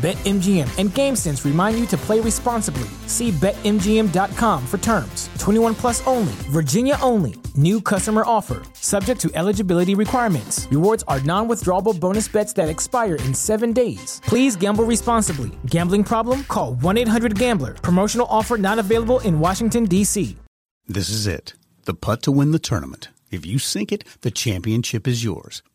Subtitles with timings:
[0.00, 2.88] BetMGM and GameSense remind you to play responsibly.
[3.06, 5.28] See BetMGM.com for terms.
[5.38, 7.34] 21 plus only, Virginia only.
[7.54, 10.66] New customer offer, subject to eligibility requirements.
[10.70, 14.22] Rewards are non withdrawable bonus bets that expire in seven days.
[14.24, 15.50] Please gamble responsibly.
[15.66, 16.44] Gambling problem?
[16.44, 17.74] Call 1 800 Gambler.
[17.74, 20.34] Promotional offer not available in Washington, D.C.
[20.88, 21.52] This is it.
[21.84, 23.08] The putt to win the tournament.
[23.30, 25.62] If you sink it, the championship is yours.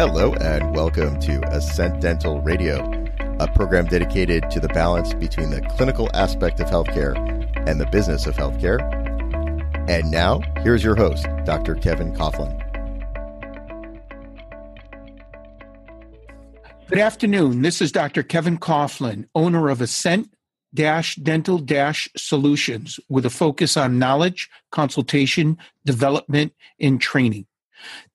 [0.00, 2.90] Hello, and welcome to Ascent Dental Radio,
[3.38, 7.14] a program dedicated to the balance between the clinical aspect of healthcare
[7.68, 8.80] and the business of healthcare.
[9.90, 11.74] And now, here's your host, Dr.
[11.74, 12.56] Kevin Coughlin.
[16.88, 17.60] Good afternoon.
[17.60, 18.22] This is Dr.
[18.22, 20.32] Kevin Coughlin, owner of Ascent
[20.72, 21.60] Dental
[22.16, 27.44] Solutions, with a focus on knowledge, consultation, development, and training.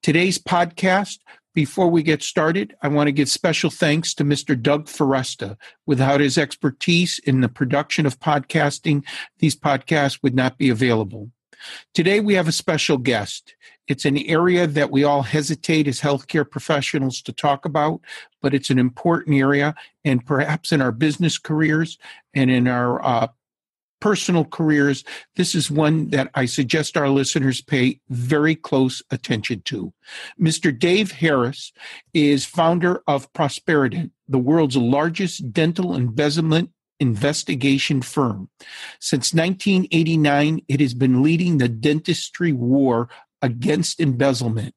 [0.01, 1.19] Today's podcast
[1.55, 4.61] before we get started, I want to give special thanks to Mr.
[4.61, 5.57] Doug Foresta.
[5.85, 9.03] Without his expertise in the production of podcasting,
[9.39, 11.31] these podcasts would not be available.
[11.93, 13.55] Today, we have a special guest.
[13.87, 18.01] It's an area that we all hesitate as healthcare professionals to talk about,
[18.41, 19.75] but it's an important area.
[20.03, 21.97] And perhaps in our business careers
[22.33, 23.27] and in our uh,
[24.05, 25.03] personal careers,
[25.35, 29.93] this is one that I suggest our listeners pay very close attention to.
[30.39, 30.77] Mr.
[30.77, 31.73] Dave Harris
[32.13, 38.47] is founder of Prosperident, the world's largest dental embezzlement investigation firm.
[38.99, 43.09] Since 1989, it has been leading the dentistry war
[43.41, 44.75] against embezzlement.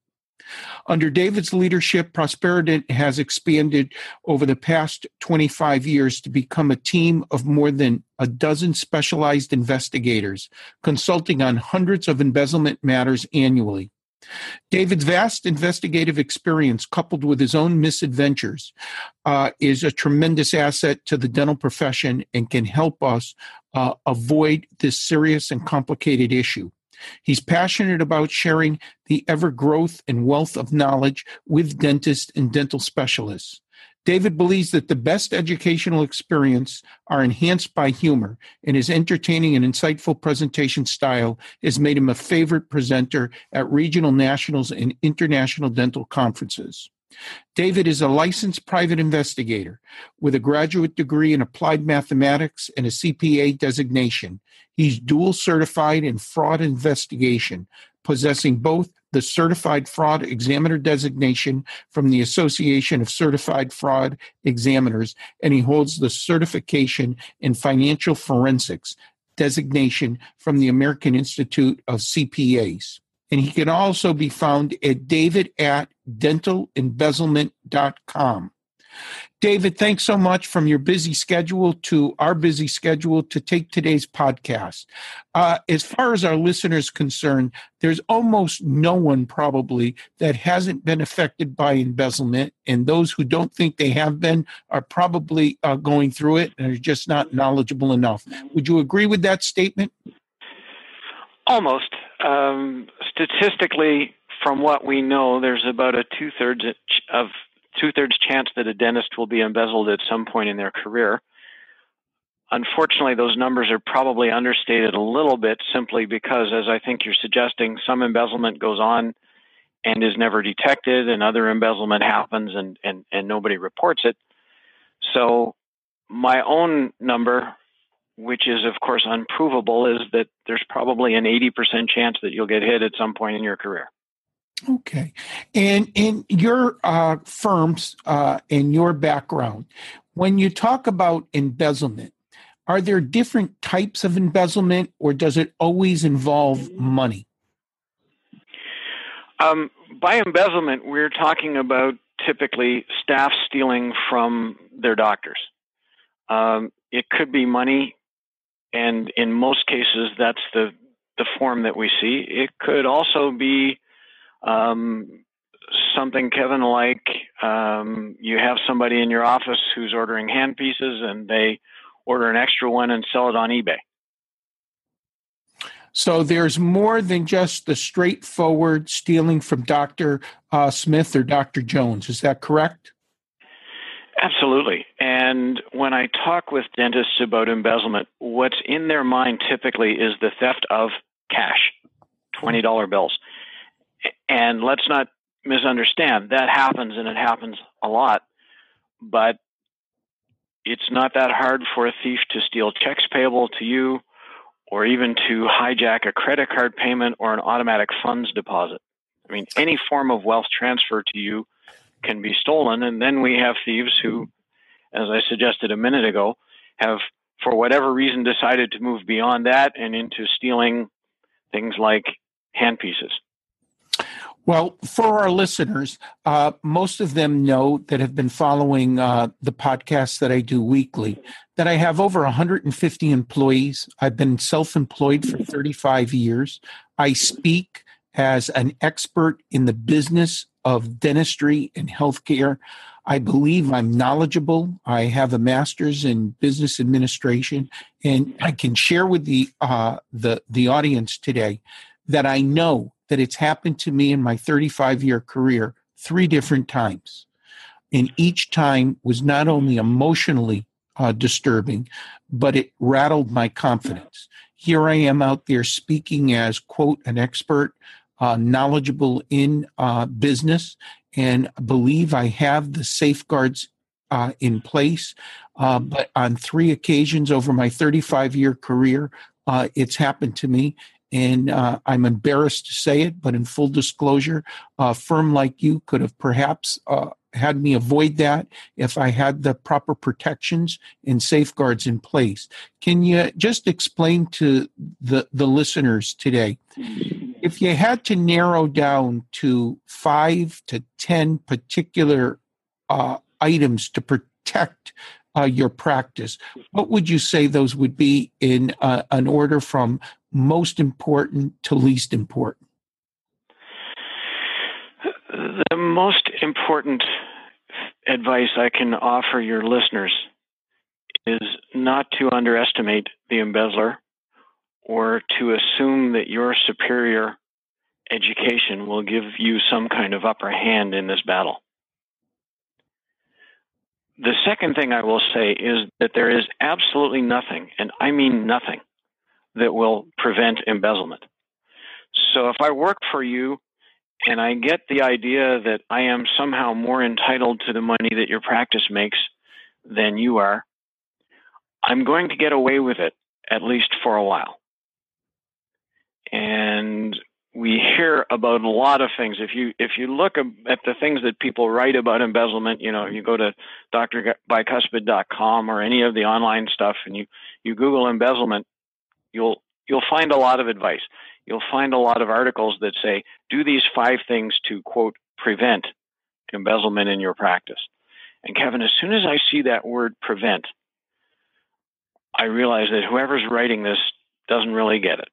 [0.86, 3.92] Under David's leadership, Prosperident has expanded
[4.26, 9.52] over the past 25 years to become a team of more than a dozen specialized
[9.52, 10.48] investigators,
[10.82, 13.90] consulting on hundreds of embezzlement matters annually.
[14.70, 18.72] David's vast investigative experience, coupled with his own misadventures,
[19.24, 23.34] uh, is a tremendous asset to the dental profession and can help us
[23.74, 26.70] uh, avoid this serious and complicated issue.
[27.22, 32.80] He's passionate about sharing the ever growth and wealth of knowledge with dentists and dental
[32.80, 33.60] specialists.
[34.04, 39.64] David believes that the best educational experience are enhanced by humor, and his entertaining and
[39.64, 46.06] insightful presentation style has made him a favorite presenter at regional, nationals, and international dental
[46.06, 46.88] conferences.
[47.54, 49.80] David is a licensed private investigator
[50.20, 54.40] with a graduate degree in applied mathematics and a CPA designation.
[54.76, 57.66] He's dual certified in fraud investigation,
[58.04, 65.54] possessing both the Certified Fraud Examiner designation from the Association of Certified Fraud Examiners, and
[65.54, 68.96] he holds the certification in financial forensics
[69.36, 73.00] designation from the American Institute of CPAs.
[73.30, 78.50] And he can also be found at david at dentalembezzlement.com.
[79.40, 84.04] David, thanks so much from your busy schedule to our busy schedule to take today's
[84.04, 84.86] podcast.
[85.32, 91.00] Uh, as far as our listeners concerned, there's almost no one probably that hasn't been
[91.00, 96.10] affected by embezzlement, and those who don't think they have been are probably uh, going
[96.10, 98.24] through it and are just not knowledgeable enough.
[98.54, 99.92] Would you agree with that statement?
[101.46, 101.94] Almost.
[102.24, 106.64] Um, statistically, from what we know, there's about a two thirds
[107.12, 107.26] of
[107.80, 111.20] two thirds chance that a dentist will be embezzled at some point in their career.
[112.50, 117.14] Unfortunately, those numbers are probably understated a little bit simply because, as I think you're
[117.20, 119.14] suggesting, some embezzlement goes on
[119.84, 124.16] and is never detected, and other embezzlement happens and, and, and nobody reports it.
[125.14, 125.54] So,
[126.08, 127.54] my own number,
[128.18, 132.62] which is, of course, unprovable, is that there's probably an 80% chance that you'll get
[132.62, 133.88] hit at some point in your career.
[134.68, 135.12] Okay.
[135.54, 139.66] And in your uh, firms, uh, in your background,
[140.14, 142.12] when you talk about embezzlement,
[142.66, 147.26] are there different types of embezzlement or does it always involve money?
[149.38, 151.94] Um, by embezzlement, we're talking about
[152.26, 155.38] typically staff stealing from their doctors.
[156.28, 157.94] Um, it could be money,
[158.72, 160.70] and in most cases, that's the,
[161.16, 162.24] the form that we see.
[162.28, 163.78] It could also be
[164.42, 165.24] um,
[165.96, 167.06] something, Kevin, like
[167.42, 171.60] um, you have somebody in your office who's ordering hand pieces and they
[172.06, 173.78] order an extra one and sell it on eBay.
[175.92, 180.20] So there's more than just the straightforward stealing from Dr.
[180.52, 181.60] Uh, Smith or Dr.
[181.60, 182.08] Jones.
[182.08, 182.92] Is that correct?
[184.20, 184.84] Absolutely.
[184.98, 190.30] And when I talk with dentists about embezzlement, what's in their mind typically is the
[190.40, 190.90] theft of
[191.30, 191.72] cash,
[192.36, 193.18] $20 bills.
[194.28, 195.08] And let's not
[195.44, 198.22] misunderstand that happens and it happens a lot,
[199.00, 199.36] but
[200.64, 204.00] it's not that hard for a thief to steal checks payable to you
[204.66, 208.80] or even to hijack a credit card payment or an automatic funds deposit.
[209.28, 211.46] I mean, any form of wealth transfer to you
[212.02, 212.82] can be stolen.
[212.82, 214.28] And then we have thieves who,
[214.92, 216.36] as I suggested a minute ago,
[216.76, 216.98] have,
[217.42, 220.88] for whatever reason, decided to move beyond that and into stealing
[221.52, 222.04] things like
[222.60, 223.12] handpieces.
[224.46, 229.52] Well, for our listeners, uh, most of them know that have been following uh, the
[229.52, 231.20] podcast that I do weekly
[231.58, 233.90] that I have over 150 employees.
[234.00, 236.60] I've been self employed for 35 years.
[236.96, 237.84] I speak
[238.18, 242.58] as an expert in the business of dentistry and healthcare.
[243.06, 244.78] I believe I'm knowledgeable.
[244.84, 247.70] I have a master's in business administration,
[248.04, 251.62] and I can share with the uh, the the audience today
[252.06, 256.68] that I know that it's happened to me in my 35 year career three different
[256.68, 257.26] times.
[257.92, 260.66] And each time was not only emotionally
[260.96, 261.88] uh, disturbing,
[262.30, 264.28] but it rattled my confidence.
[264.56, 267.72] Here I am out there speaking as, quote, an expert,
[268.20, 270.76] uh, knowledgeable in uh, business,
[271.16, 273.68] and believe I have the safeguards
[274.10, 275.14] uh, in place.
[275.56, 279.10] Uh, but on three occasions over my 35 year career,
[279.46, 280.76] uh, it's happened to me.
[281.10, 284.44] And uh, I'm embarrassed to say it, but in full disclosure,
[284.78, 286.78] a firm like you could have perhaps
[287.32, 292.48] had me avoid that if I had the proper protections and safeguards in place.
[292.80, 294.68] Can you just explain to
[295.00, 296.58] the, the listeners today?
[297.42, 302.38] If you had to narrow down to five to 10 particular
[302.88, 304.92] uh, items to protect
[305.36, 306.38] uh, your practice,
[306.72, 310.00] what would you say those would be in uh, an order from
[310.32, 312.66] most important to least important?
[315.70, 317.02] The most important
[318.06, 320.12] advice I can offer your listeners
[321.26, 321.40] is
[321.74, 323.98] not to underestimate the embezzler
[324.88, 327.36] or to assume that your superior
[328.10, 331.58] education will give you some kind of upper hand in this battle.
[334.16, 338.46] The second thing I will say is that there is absolutely nothing, and I mean
[338.46, 338.80] nothing,
[339.54, 341.22] that will prevent embezzlement.
[342.32, 343.58] So if I work for you
[344.26, 348.28] and I get the idea that I am somehow more entitled to the money that
[348.28, 349.18] your practice makes
[349.84, 350.64] than you are,
[351.84, 353.14] I'm going to get away with it
[353.50, 354.57] at least for a while.
[356.32, 357.16] And
[357.54, 359.38] we hear about a lot of things.
[359.40, 363.06] If you if you look at the things that people write about embezzlement, you know,
[363.06, 363.52] you go to
[363.92, 367.26] drbicuspid.com or any of the online stuff, and you
[367.64, 368.66] you Google embezzlement,
[369.32, 371.00] you'll you'll find a lot of advice.
[371.46, 375.86] You'll find a lot of articles that say do these five things to quote prevent
[376.52, 377.80] embezzlement in your practice.
[378.44, 380.66] And Kevin, as soon as I see that word prevent,
[382.38, 383.98] I realize that whoever's writing this
[384.46, 385.28] doesn't really get it.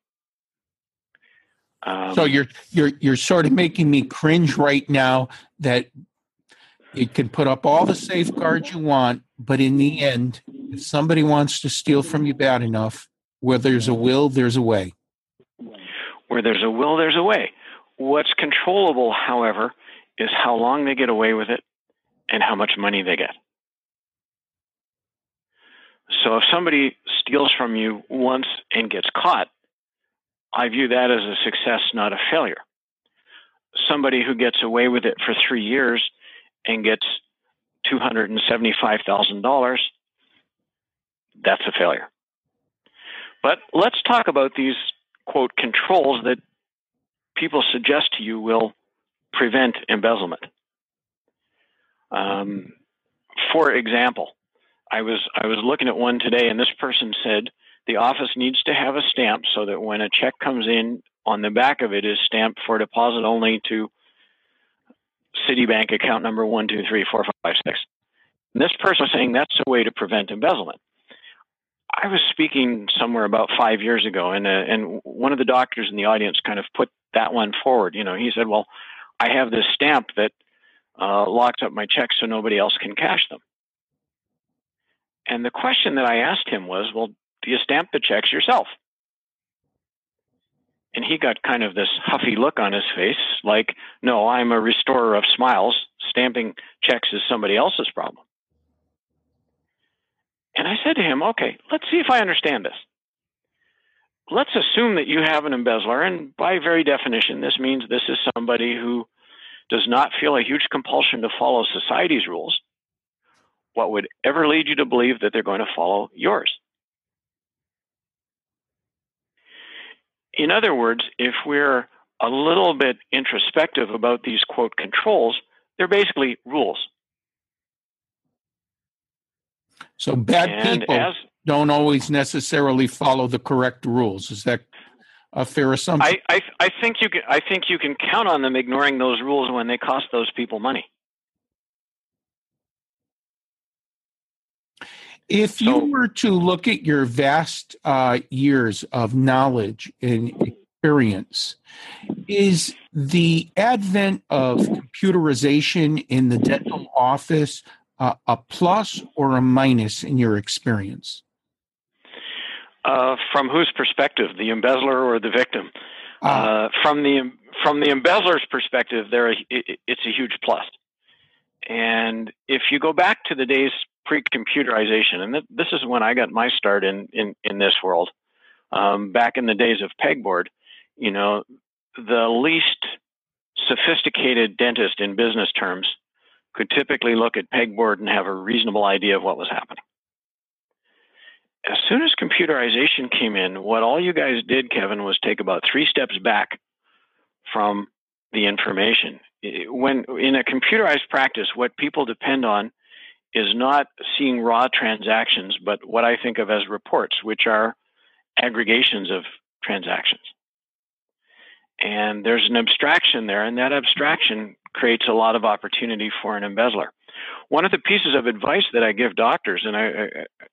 [1.85, 5.87] Um, so you're you're you're sort of making me cringe right now that
[6.95, 11.23] it can put up all the safeguards you want, but in the end, if somebody
[11.23, 13.07] wants to steal from you bad enough,
[13.39, 14.93] where there's a will, there's a way.
[16.27, 17.51] Where there's a will, there's a way.
[17.97, 19.73] What's controllable, however,
[20.17, 21.63] is how long they get away with it
[22.29, 23.35] and how much money they get.
[26.23, 29.47] So if somebody steals from you once and gets caught,
[30.55, 32.57] I view that as a success, not a failure.
[33.89, 36.01] Somebody who gets away with it for three years
[36.65, 37.05] and gets
[37.91, 39.77] $275,000,
[41.43, 42.09] that's a failure.
[43.43, 44.75] But let's talk about these,
[45.25, 46.37] quote, controls that
[47.35, 48.73] people suggest to you will
[49.33, 50.43] prevent embezzlement.
[52.11, 52.71] Um,
[53.51, 54.29] for example,
[54.89, 57.49] I was I was looking at one today, and this person said
[57.87, 61.41] the office needs to have a stamp so that when a check comes in, on
[61.41, 63.89] the back of it is stamped for deposit only to
[65.49, 67.79] Citibank account number one two three four five six.
[68.53, 70.79] And this person was saying that's a way to prevent embezzlement.
[71.93, 75.87] I was speaking somewhere about five years ago, and uh, and one of the doctors
[75.89, 77.95] in the audience kind of put that one forward.
[77.95, 78.65] You know, he said, "Well,
[79.19, 80.31] I have this stamp that
[80.99, 83.39] uh, locks up my checks so nobody else can cash them."
[85.27, 87.09] And the question that I asked him was, "Well,
[87.47, 88.67] you stamp the checks yourself?"
[90.93, 94.59] And he got kind of this huffy look on his face, like, "No, I'm a
[94.59, 95.87] restorer of smiles.
[96.09, 98.25] Stamping checks is somebody else's problem."
[100.55, 102.77] And I said to him, okay, let's see if I understand this.
[104.31, 108.17] Let's assume that you have an embezzler, and by very definition, this means this is
[108.33, 109.07] somebody who
[109.69, 112.59] does not feel a huge compulsion to follow society's rules.
[113.73, 116.51] What would ever lead you to believe that they're going to follow yours?
[120.37, 121.87] In other words, if we're
[122.21, 125.37] a little bit introspective about these quote controls,
[125.77, 126.77] they're basically rules.
[129.97, 131.13] So bad and people as,
[131.45, 134.31] don't always necessarily follow the correct rules.
[134.31, 134.61] Is that
[135.33, 136.17] a fair assumption?
[136.29, 137.21] I, I, I think you can.
[137.27, 140.59] I think you can count on them ignoring those rules when they cost those people
[140.59, 140.85] money.
[145.27, 151.55] If you so, were to look at your vast uh, years of knowledge and experience,
[152.27, 157.63] is the advent of computerization in the dental office
[157.97, 161.23] uh, a plus or a minus in your experience?
[162.83, 165.71] Uh, from whose perspective, the embezzler or the victim?
[166.21, 167.31] Uh, uh from the
[167.63, 170.65] from the embezzler's perspective, there it, it's a huge plus.
[171.67, 173.71] And if you go back to the days
[174.05, 178.09] pre-computerization, and th- this is when I got my start in in, in this world,
[178.71, 180.45] um, back in the days of pegboard,
[180.97, 181.43] you know,
[181.97, 182.85] the least
[183.67, 185.87] sophisticated dentist in business terms
[186.53, 189.83] could typically look at pegboard and have a reasonable idea of what was happening.
[191.69, 195.63] As soon as computerization came in, what all you guys did, Kevin, was take about
[195.69, 196.59] three steps back
[197.51, 197.87] from
[198.33, 199.19] the information.
[199.67, 202.71] When in a computerized practice, what people depend on
[203.35, 203.87] is not
[204.17, 207.75] seeing raw transactions, but what I think of as reports, which are
[208.41, 209.23] aggregations of
[209.61, 210.21] transactions.
[211.79, 216.43] And there's an abstraction there, and that abstraction creates a lot of opportunity for an
[216.45, 216.93] embezzler.
[217.49, 219.75] One of the pieces of advice that I give doctors, and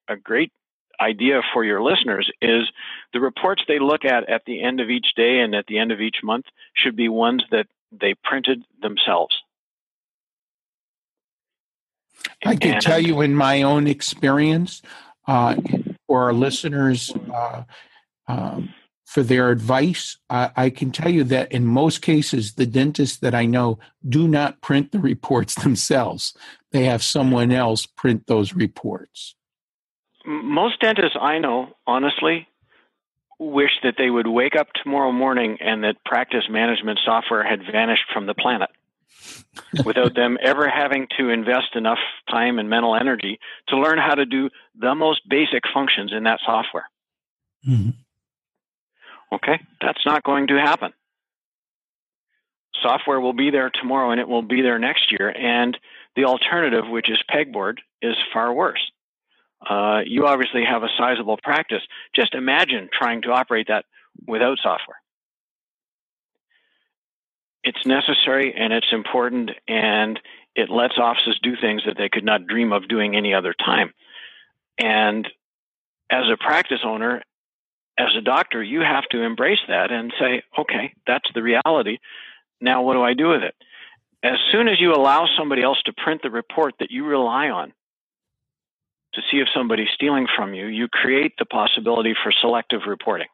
[0.09, 0.53] a great
[1.01, 2.65] idea for your listeners, is
[3.13, 5.93] the reports they look at at the end of each day and at the end
[5.93, 9.37] of each month should be ones that they printed themselves.
[12.45, 14.83] I can and, tell you in my own experience,
[15.27, 15.57] uh,
[16.07, 17.63] for our listeners, uh,
[18.27, 18.75] um,
[19.07, 20.19] for their advice.
[20.31, 24.27] I, I, can tell you that in most cases, the dentists that I know do
[24.27, 26.35] not print the reports themselves.
[26.73, 29.35] They have someone else print those reports.
[30.25, 32.49] Most dentists I know, honestly,
[33.39, 38.05] wish that they would wake up tomorrow morning and that practice management software had vanished
[38.13, 38.71] from the planet
[39.85, 41.99] without them ever having to invest enough
[42.31, 43.39] time and mental energy
[43.69, 46.89] to learn how to do the most basic functions in that software.
[47.67, 47.91] Mm-hmm.
[49.35, 50.93] Okay, that's not going to happen.
[52.83, 55.31] Software will be there tomorrow and it will be there next year.
[55.31, 55.77] And
[56.17, 58.91] the alternative, which is pegboard, is far worse.
[59.67, 61.83] Uh, you obviously have a sizable practice.
[62.15, 63.85] Just imagine trying to operate that
[64.27, 65.02] without software.
[67.65, 70.19] It's necessary and it's important, and
[70.55, 73.93] it lets offices do things that they could not dream of doing any other time.
[74.79, 75.29] And
[76.11, 77.23] as a practice owner,
[77.99, 81.99] as a doctor, you have to embrace that and say, okay, that's the reality.
[82.61, 83.55] Now, what do I do with it?
[84.23, 87.73] As soon as you allow somebody else to print the report that you rely on
[89.15, 93.27] to see if somebody's stealing from you, you create the possibility for selective reporting.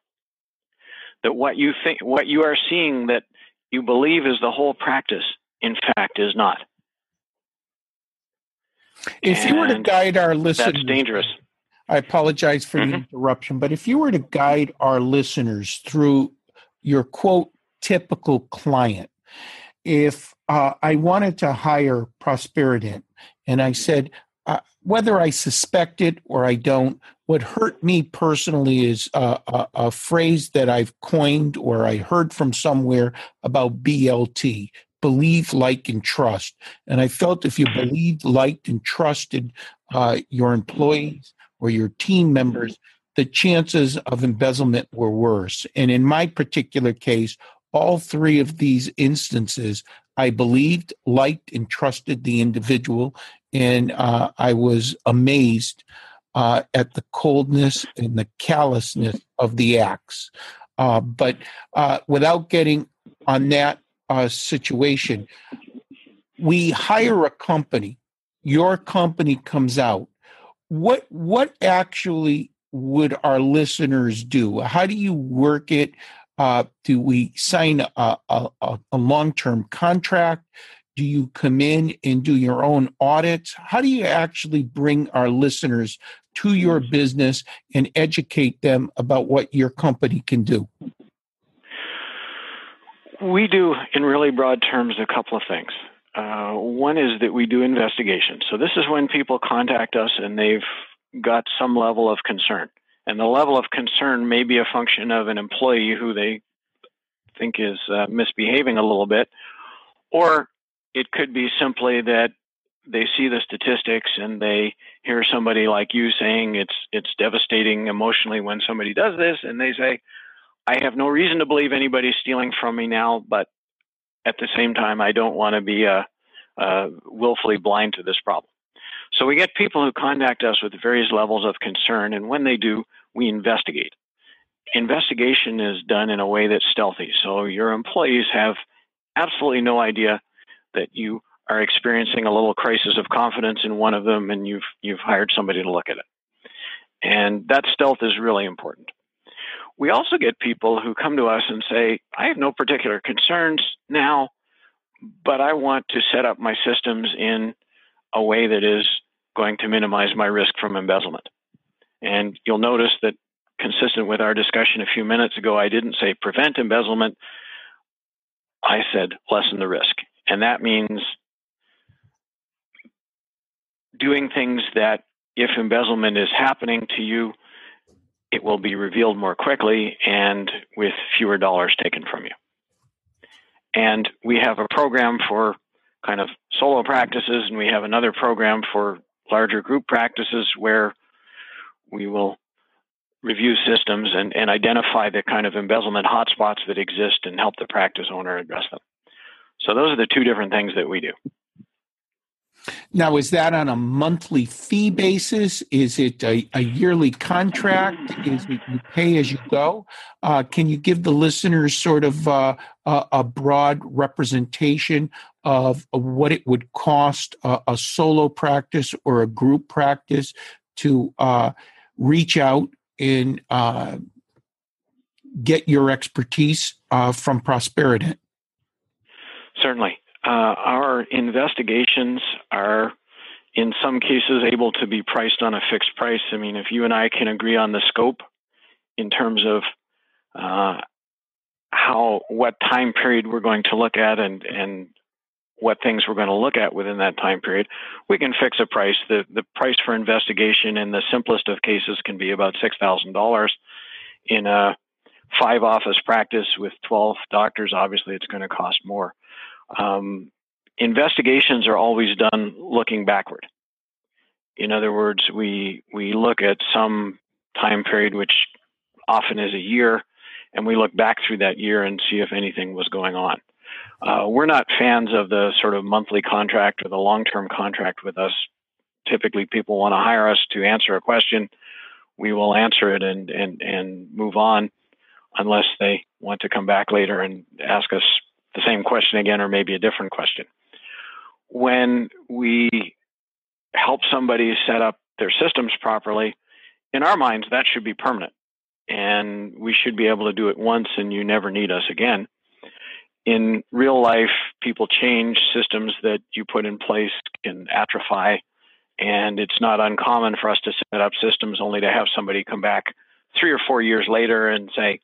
[1.23, 3.25] That what you think, what you are seeing that
[3.71, 5.25] you believe is the whole practice,
[5.61, 6.59] in fact, is not.
[9.23, 11.27] If and you were to guide our listeners, that's dangerous.
[11.89, 12.91] I apologize for mm-hmm.
[12.91, 16.33] the interruption, but if you were to guide our listeners through
[16.83, 19.11] your quote typical client,
[19.85, 23.03] if uh, I wanted to hire Prosperident
[23.47, 24.11] and I said,
[24.49, 29.69] uh, whether I suspect it or I don't, what hurt me personally is a, a,
[29.75, 33.13] a, phrase that I've coined or I heard from somewhere
[33.43, 36.57] about BLT believe, like, and trust.
[36.87, 39.53] And I felt if you believed, liked, and trusted
[39.93, 42.79] uh, your employees or your team members,
[43.17, 45.67] the chances of embezzlement were worse.
[45.77, 47.37] And in my particular case,
[47.73, 49.85] all three of these instances,
[50.17, 53.15] I believed, liked, and trusted the individual.
[53.53, 55.85] And uh, I was amazed
[56.35, 60.31] uh, at the coldness and the callousness of the acts.
[60.77, 61.37] Uh, but
[61.75, 62.89] uh, without getting
[63.27, 65.27] on that uh, situation,
[66.39, 67.99] we hire a company,
[68.45, 70.09] your company comes out,
[70.69, 74.61] what what actually would our listeners do?
[74.61, 75.93] How do you work it?
[76.37, 78.49] Uh, do we sign a, a,
[78.93, 80.45] a long term contract?
[80.99, 83.55] Do you come in and do your own audits?
[83.57, 85.97] How do you actually bring our listeners
[86.39, 90.67] to your business and educate them about what your company can do?
[93.23, 95.71] We do, in really broad terms, a couple of things.
[96.17, 98.43] Uh, one is that we do investigations.
[98.51, 100.67] So this is when people contact us and they've
[101.23, 102.71] got some level of concern.
[103.07, 106.43] And the level of concern may be a function of an employee who they
[107.39, 109.29] think is uh, misbehaving a little bit,
[110.11, 110.49] or
[110.95, 112.31] it could be simply that
[112.91, 118.41] they see the statistics and they hear somebody like you saying it's it's devastating emotionally
[118.41, 120.01] when somebody does this, and they say,
[120.67, 123.49] "I have no reason to believe anybody's stealing from me now, but
[124.25, 126.03] at the same time, I don't want to be uh,
[126.57, 128.51] uh, willfully blind to this problem.
[129.13, 132.57] So we get people who contact us with various levels of concern, and when they
[132.57, 133.95] do, we investigate.
[134.75, 138.57] Investigation is done in a way that's stealthy, so your employees have
[139.17, 140.21] absolutely no idea
[140.75, 144.63] that you are experiencing a little crisis of confidence in one of them, and you've
[144.83, 146.05] you've hired somebody to look at it.
[147.03, 148.89] And that stealth is really important.
[149.79, 153.63] We also get people who come to us and say, I have no particular concerns
[153.89, 154.31] now,
[155.25, 157.55] but I want to set up my systems in
[158.13, 158.87] a way that is
[159.37, 161.29] going to minimize my risk from embezzlement.
[162.03, 163.15] And you'll notice that
[163.61, 167.17] consistent with our discussion a few minutes ago, I didn't say prevent embezzlement.
[168.65, 169.95] I said lessen the risk.
[170.29, 171.01] And that means
[173.99, 175.05] doing things that
[175.37, 177.33] if embezzlement is happening to you,
[178.31, 182.33] it will be revealed more quickly and with fewer dollars taken from you.
[183.75, 185.55] And we have a program for
[186.05, 188.99] kind of solo practices, and we have another program for
[189.31, 190.95] larger group practices where
[191.91, 192.37] we will
[193.23, 197.67] review systems and, and identify the kind of embezzlement hotspots that exist and help the
[197.69, 198.81] practice owner address them.
[199.61, 201.13] So those are the two different things that we do.
[202.93, 205.63] Now, is that on a monthly fee basis?
[205.71, 208.27] Is it a, a yearly contract?
[208.27, 209.87] Is it you pay as you go?
[210.23, 215.11] Uh, can you give the listeners sort of uh, a, a, broad representation
[215.45, 220.35] of, what it would cost a, a, solo practice or a group practice
[220.77, 221.53] to uh,
[221.97, 222.69] reach out
[222.99, 223.99] and uh,
[225.43, 228.19] get your expertise uh, from Prosperident?
[229.63, 229.99] Certainly.
[230.25, 232.93] Uh, our investigations are
[233.55, 236.21] in some cases able to be priced on a fixed price.
[236.33, 238.21] I mean, if you and I can agree on the scope
[238.97, 239.63] in terms of
[240.35, 240.81] uh,
[241.71, 244.89] how what time period we're going to look at and and
[245.61, 247.67] what things we're going to look at within that time period,
[248.09, 248.97] we can fix a price.
[249.09, 253.13] The the price for investigation in the simplest of cases can be about six thousand
[253.13, 253.53] dollars.
[254.27, 254.77] In a
[255.41, 259.15] five office practice with twelve doctors, obviously it's going to cost more.
[259.77, 260.31] Um,
[260.79, 263.47] investigations are always done looking backward.
[264.57, 267.19] In other words, we we look at some
[267.61, 268.33] time period, which
[269.07, 270.05] often is a year,
[270.53, 273.41] and we look back through that year and see if anything was going on.
[274.01, 278.05] Uh, we're not fans of the sort of monthly contract or the long term contract
[278.05, 278.33] with us.
[279.09, 281.49] Typically, people want to hire us to answer a question.
[282.17, 284.71] We will answer it and, and, and move on
[285.37, 288.03] unless they want to come back later and ask us
[288.59, 290.47] the same question again or maybe a different question.
[291.49, 292.97] When we
[293.75, 296.35] help somebody set up their systems properly,
[296.93, 298.33] in our minds, that should be permanent.
[298.89, 302.27] And we should be able to do it once and you never need us again.
[303.27, 304.31] In real life,
[304.63, 307.11] people change systems that you put in place
[307.45, 308.43] can atrophy.
[308.99, 312.63] And it's not uncommon for us to set up systems only to have somebody come
[312.63, 312.95] back
[313.39, 315.01] three or four years later and say,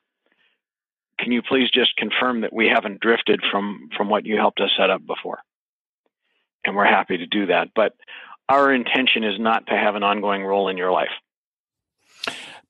[1.19, 4.71] can you please just confirm that we haven't drifted from from what you helped us
[4.77, 5.39] set up before?
[6.63, 7.93] And we're happy to do that but
[8.47, 11.09] our intention is not to have an ongoing role in your life.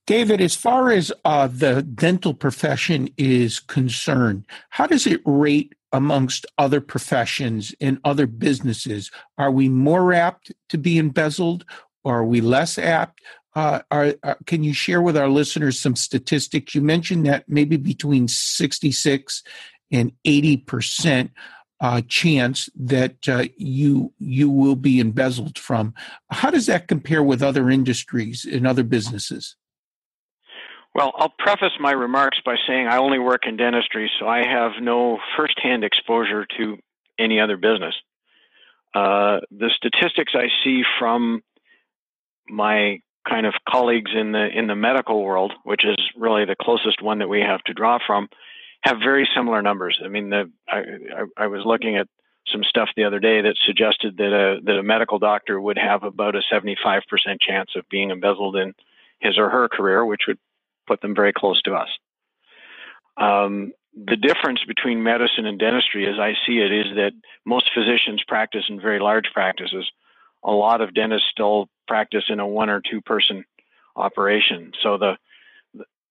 [0.07, 6.45] David as far as uh, the dental profession is concerned how does it rate amongst
[6.57, 9.11] other professions and other businesses?
[9.37, 11.63] Are we more apt to be embezzled
[12.03, 13.21] or are we less apt
[13.55, 16.75] uh, are, are, uh, can you share with our listeners some statistics?
[16.75, 19.43] You mentioned that maybe between 66
[19.91, 21.31] and 80 percent
[21.81, 25.93] uh, chance that uh, you you will be embezzled from.
[26.31, 29.55] How does that compare with other industries and other businesses?
[30.93, 34.81] Well, I'll preface my remarks by saying I only work in dentistry, so I have
[34.81, 36.77] no firsthand exposure to
[37.19, 37.95] any other business.
[38.93, 41.41] Uh, the statistics I see from
[42.47, 47.01] my kind of colleagues in the in the medical world, which is really the closest
[47.01, 48.29] one that we have to draw from,
[48.81, 49.99] have very similar numbers.
[50.03, 52.07] I mean, the I, I, I was looking at
[52.51, 56.03] some stuff the other day that suggested that a that a medical doctor would have
[56.03, 57.01] about a 75%
[57.41, 58.73] chance of being embezzled in
[59.19, 60.37] his or her career, which would
[60.87, 61.89] put them very close to us.
[63.17, 67.13] Um, the difference between medicine and dentistry, as I see it, is that
[67.45, 69.89] most physicians practice in very large practices.
[70.45, 73.43] A lot of dentists still practice in a one or two person
[73.95, 74.71] operation.
[74.81, 75.17] So the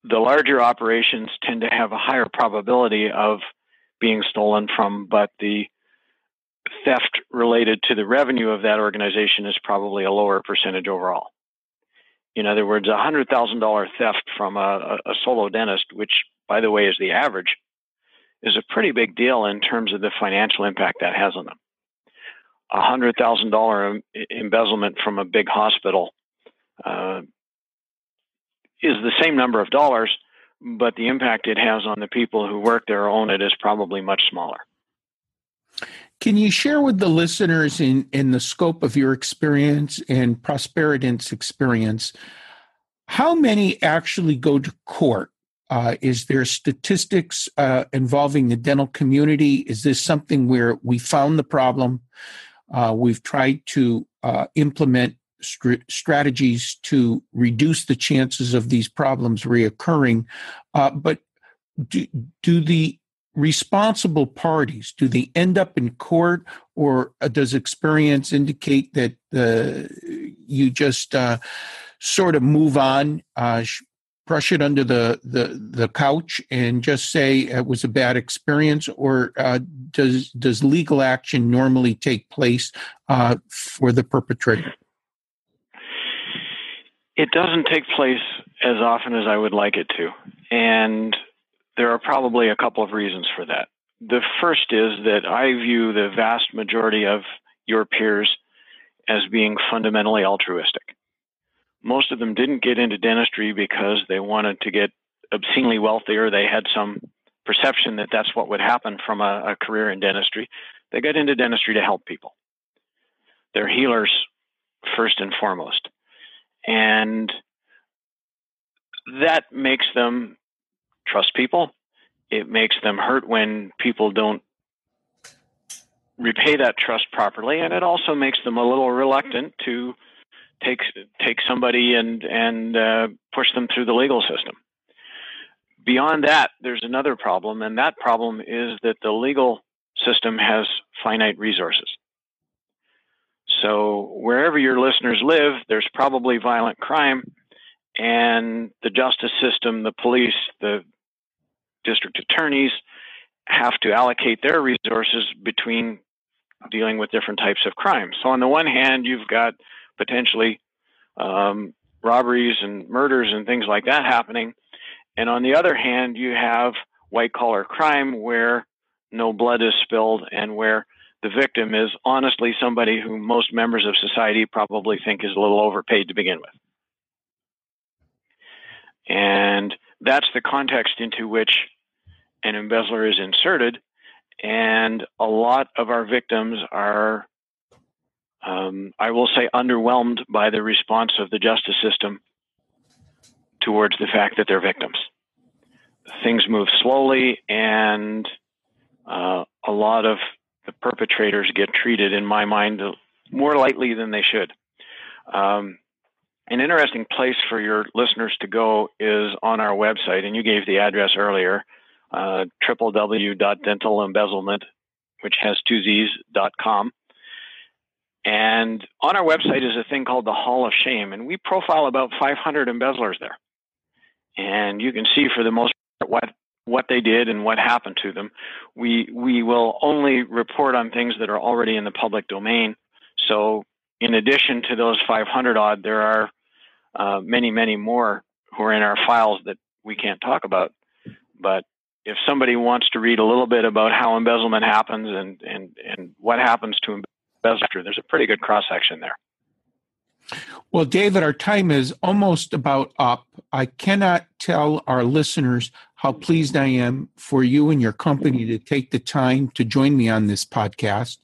[0.06, 3.40] the larger operations tend to have a higher probability of
[4.00, 5.64] being stolen from, but the
[6.84, 11.28] theft related to the revenue of that organization is probably a lower percentage overall.
[12.36, 16.12] In other words, a $100,000 theft from a, a, solo dentist, which,
[16.48, 17.56] by the way, is the average,
[18.42, 21.56] is a pretty big deal in terms of the financial impact that has on them
[22.74, 26.12] a hundred thousand dollar embezzlement from a big hospital
[26.84, 27.20] uh,
[28.82, 30.10] is the same number of dollars,
[30.60, 33.54] but the impact it has on the people who work there or own it is
[33.60, 34.58] probably much smaller.
[36.20, 41.32] Can you share with the listeners in, in the scope of your experience and Prosperident's
[41.32, 42.12] experience,
[43.06, 45.30] how many actually go to court?
[45.70, 49.56] Uh, is there statistics uh, involving the dental community?
[49.56, 52.00] Is this something where we found the problem?
[52.72, 59.42] Uh, we've tried to uh, implement st- strategies to reduce the chances of these problems
[59.42, 60.24] reoccurring.
[60.72, 61.20] Uh, but
[61.88, 62.06] do,
[62.42, 62.98] do the
[63.34, 66.44] responsible parties do they end up in court
[66.76, 69.88] or uh, does experience indicate that uh,
[70.46, 71.36] you just uh,
[72.00, 73.22] sort of move on
[74.26, 78.88] brush it under the, the, the couch and just say it was a bad experience,
[78.96, 79.58] or uh,
[79.90, 82.72] does does legal action normally take place
[83.08, 84.74] uh, for the perpetrator?
[87.16, 88.22] It doesn't take place
[88.62, 90.10] as often as I would like it to,
[90.50, 91.16] and
[91.76, 93.68] there are probably a couple of reasons for that.
[94.00, 97.20] The first is that I view the vast majority of
[97.66, 98.36] your peers
[99.08, 100.96] as being fundamentally altruistic
[101.84, 104.90] most of them didn't get into dentistry because they wanted to get
[105.32, 106.98] obscenely wealthy or they had some
[107.44, 110.48] perception that that's what would happen from a, a career in dentistry.
[110.90, 112.34] They got into dentistry to help people.
[113.52, 114.10] They're healers
[114.96, 115.88] first and foremost.
[116.66, 117.30] And
[119.20, 120.38] that makes them
[121.06, 121.70] trust people.
[122.30, 124.42] It makes them hurt when people don't
[126.16, 127.60] repay that trust properly.
[127.60, 129.94] And it also makes them a little reluctant to
[130.64, 130.80] take
[131.24, 134.56] take somebody and and uh, push them through the legal system.
[135.84, 139.60] Beyond that, there's another problem, and that problem is that the legal
[140.04, 140.66] system has
[141.02, 141.88] finite resources.
[143.62, 147.22] So wherever your listeners live, there's probably violent crime,
[147.96, 150.80] and the justice system, the police, the
[151.84, 152.72] district attorneys
[153.46, 155.98] have to allocate their resources between
[156.70, 158.10] dealing with different types of crime.
[158.22, 159.54] So on the one hand, you've got
[159.96, 160.60] potentially
[161.16, 164.54] um, robberies and murders and things like that happening.
[165.16, 166.74] And on the other hand, you have
[167.10, 168.66] white collar crime where
[169.12, 170.86] no blood is spilled and where
[171.22, 175.60] the victim is honestly somebody who most members of society probably think is a little
[175.60, 176.50] overpaid to begin with.
[179.08, 181.58] And that's the context into which
[182.42, 183.78] an embezzler is inserted.
[184.42, 187.26] And a lot of our victims are,
[188.46, 192.20] um, I will say, underwhelmed by the response of the justice system
[193.60, 194.98] towards the fact that they're victims.
[196.22, 198.28] Things move slowly, and
[199.06, 200.18] uh, a lot of
[200.66, 202.82] the perpetrators get treated, in my mind,
[203.30, 204.52] more lightly than they should.
[205.32, 205.78] Um,
[206.46, 210.66] an interesting place for your listeners to go is on our website, and you gave
[210.66, 211.64] the address earlier,
[212.10, 212.44] uh,
[215.22, 216.92] which has two Z's, dot com.
[218.24, 221.86] And on our website is a thing called the Hall of Shame, and we profile
[221.86, 223.36] about 500 embezzlers there.
[224.36, 226.30] And you can see for the most part what
[226.66, 228.30] what they did and what happened to them.
[228.74, 232.76] We we will only report on things that are already in the public domain.
[233.28, 233.64] So
[234.00, 236.30] in addition to those 500 odd, there are
[236.94, 238.24] uh, many many more
[238.56, 240.72] who are in our files that we can't talk about.
[241.38, 241.64] But
[242.04, 246.14] if somebody wants to read a little bit about how embezzlement happens and and and
[246.18, 247.02] what happens to
[247.44, 249.16] there's a pretty good cross section there.
[250.72, 253.26] Well, David, our time is almost about up.
[253.52, 258.58] I cannot tell our listeners how pleased I am for you and your company to
[258.58, 261.18] take the time to join me on this podcast.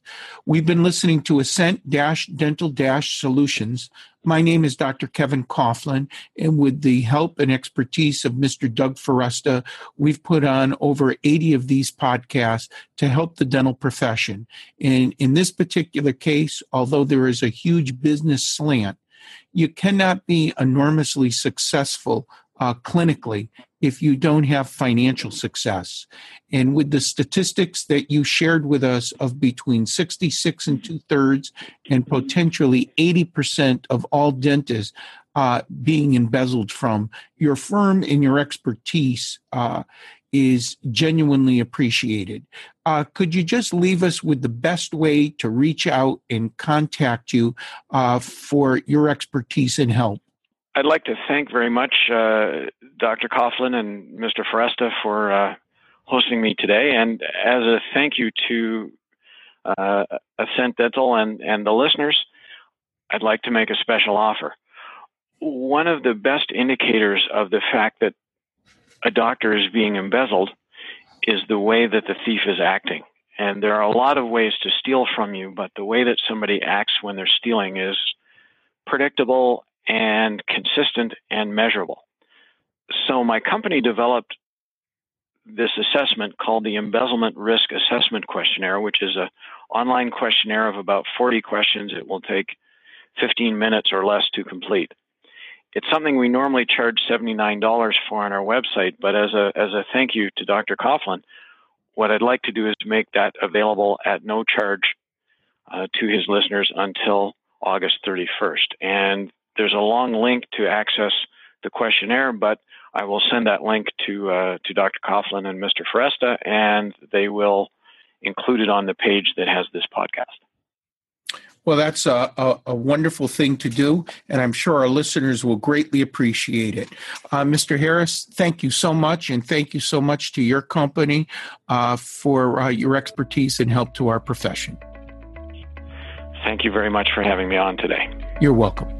[0.46, 3.90] We've been listening to Ascent Dental Solutions.
[4.22, 5.06] My name is Dr.
[5.06, 6.06] Kevin Coughlin,
[6.38, 8.72] and with the help and expertise of Mr.
[8.72, 9.64] Doug Foresta,
[9.96, 14.46] we've put on over 80 of these podcasts to help the dental profession.
[14.78, 18.98] And in this particular case, although there is a huge business slant,
[19.54, 22.28] you cannot be enormously successful
[22.60, 23.48] uh, clinically
[23.80, 26.06] if you don't have financial success.
[26.52, 31.52] And with the statistics that you shared with us of between 66 and two thirds
[31.88, 34.92] and potentially 80% of all dentists
[35.34, 39.84] uh, being embezzled from, your firm and your expertise uh,
[40.32, 42.44] is genuinely appreciated.
[42.84, 47.32] Uh, could you just leave us with the best way to reach out and contact
[47.32, 47.54] you
[47.90, 50.20] uh, for your expertise and help?
[50.74, 53.28] I'd like to thank very much uh, Dr.
[53.28, 54.44] Coughlin and Mr.
[54.50, 55.54] Foresta for uh,
[56.04, 56.92] hosting me today.
[56.94, 58.92] And as a thank you to
[59.64, 60.04] uh,
[60.38, 62.24] Ascent Dental and, and the listeners,
[63.10, 64.54] I'd like to make a special offer.
[65.40, 68.14] One of the best indicators of the fact that
[69.04, 70.50] a doctor is being embezzled
[71.26, 73.02] is the way that the thief is acting.
[73.38, 76.18] And there are a lot of ways to steal from you, but the way that
[76.28, 77.96] somebody acts when they're stealing is
[78.86, 82.04] predictable and consistent and measurable.
[83.08, 84.36] So my company developed
[85.44, 89.30] this assessment called the Embezzlement Risk Assessment Questionnaire, which is a
[89.68, 91.92] online questionnaire of about 40 questions.
[91.96, 92.56] It will take
[93.20, 94.92] 15 minutes or less to complete.
[95.72, 99.84] It's something we normally charge $79 for on our website, but as a as a
[99.92, 100.76] thank you to Dr.
[100.76, 101.22] Coughlin,
[101.94, 104.94] what I'd like to do is make that available at no charge
[105.70, 108.74] uh, to his listeners until August 31st.
[108.80, 111.12] And there's a long link to access
[111.62, 112.60] the questionnaire, but
[112.94, 114.98] I will send that link to uh, to Dr.
[115.04, 115.82] Coughlin and Mr.
[115.92, 117.68] Foresta, and they will
[118.22, 120.24] include it on the page that has this podcast.
[121.66, 125.56] Well, that's a, a, a, wonderful thing to do, and I'm sure our listeners will
[125.56, 126.88] greatly appreciate it.
[127.30, 127.78] Uh, Mr.
[127.78, 131.28] Harris, thank you so much, and thank you so much to your company
[131.68, 134.78] uh, for uh, your expertise and help to our profession.
[136.44, 138.08] Thank you very much for having me on today.
[138.40, 138.99] You're welcome.